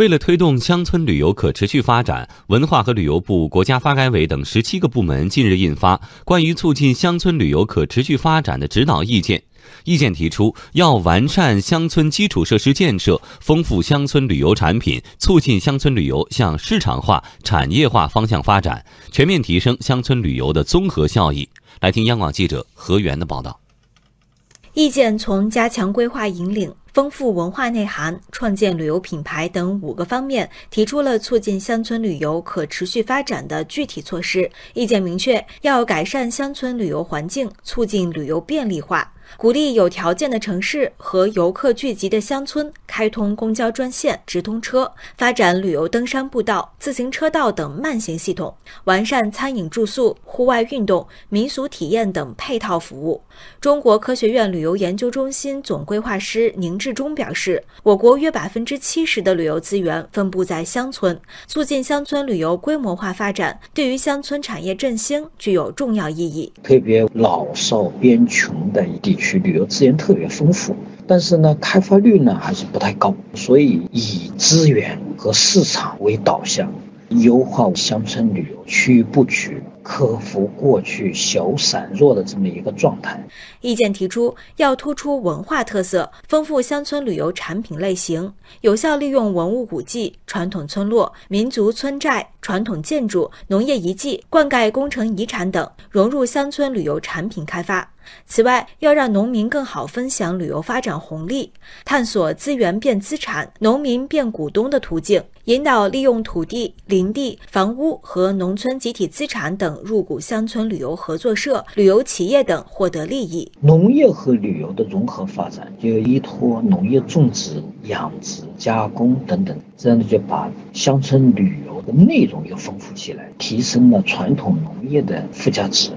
[0.00, 9.38] 为了推动乡村旅游可持续发展，文化和旅游部、国家发改委等十七个部门近日印发《关于促进乡村旅游可持续发展的指导意见》。
[9.84, 18.82] 意见提出，要完善乡村基础设施建设，丰富乡村旅游产品，促进乡村旅游向市场化、产业化方向发展，
[19.12, 21.46] 全面提升乡村旅游的综合效益。
[21.82, 23.60] 来听央广记者何源的报道。
[24.72, 26.72] 意见从加强规划引领。
[26.92, 34.50] 丰富文化内涵、创建旅游品牌等五个方面，提出了促进乡村旅游可持续发展的具体措施。
[34.74, 39.12] 意见明确，要改善乡村旅游环境，促进旅游便利化。
[39.36, 48.52] 鼓励有条件的城市和游客聚集的乡村开通公交专线、直通车，发展旅游登山步道、自行车道等慢行系统，
[48.84, 53.22] 完善餐饮住宿、户外运动、民俗体验等配套服务。
[53.60, 61.16] 中国科学院旅游研究中心总规划师宁志忠表示，我国约百分之七十的旅游资源分布在乡村，
[61.46, 66.52] 促进乡村旅游规模化发展，对于乡村产业振兴具有重要意义。
[66.64, 69.20] 特别老少边穷的地。
[69.20, 70.74] 区旅游资源特别丰富，
[71.06, 76.72] 但是呢，开发率呢还是不太高，所以以资源和市场为导向，
[77.10, 79.62] 优化乡村旅游区域布局。
[79.82, 83.22] 克服过去小散弱的这么一个状态。
[83.60, 97.90] 意见提出，要突出文化特色，丰富乡村旅游产品类型，有效利用文物古迹、传统村落、民族村寨、传统建筑、农业遗迹、灌溉工程遗产等，融入乡村旅游产品开发。
[98.26, 101.52] 此外，要让农民更好分享旅游发展红利，
[101.84, 109.80] 探索资源变资产、农民变股东的途径，引导利用土地、林地、房屋和农村集体资产等。
[109.84, 113.50] 入股乡村旅游合作社、旅游企业等获得利益。
[113.60, 125.90] 农业和旅游的融合发展，就依托农业种植、养殖、加工等等，这样呢就把乡村旅游的内容又丰富起来，提升了传统农业的附加值。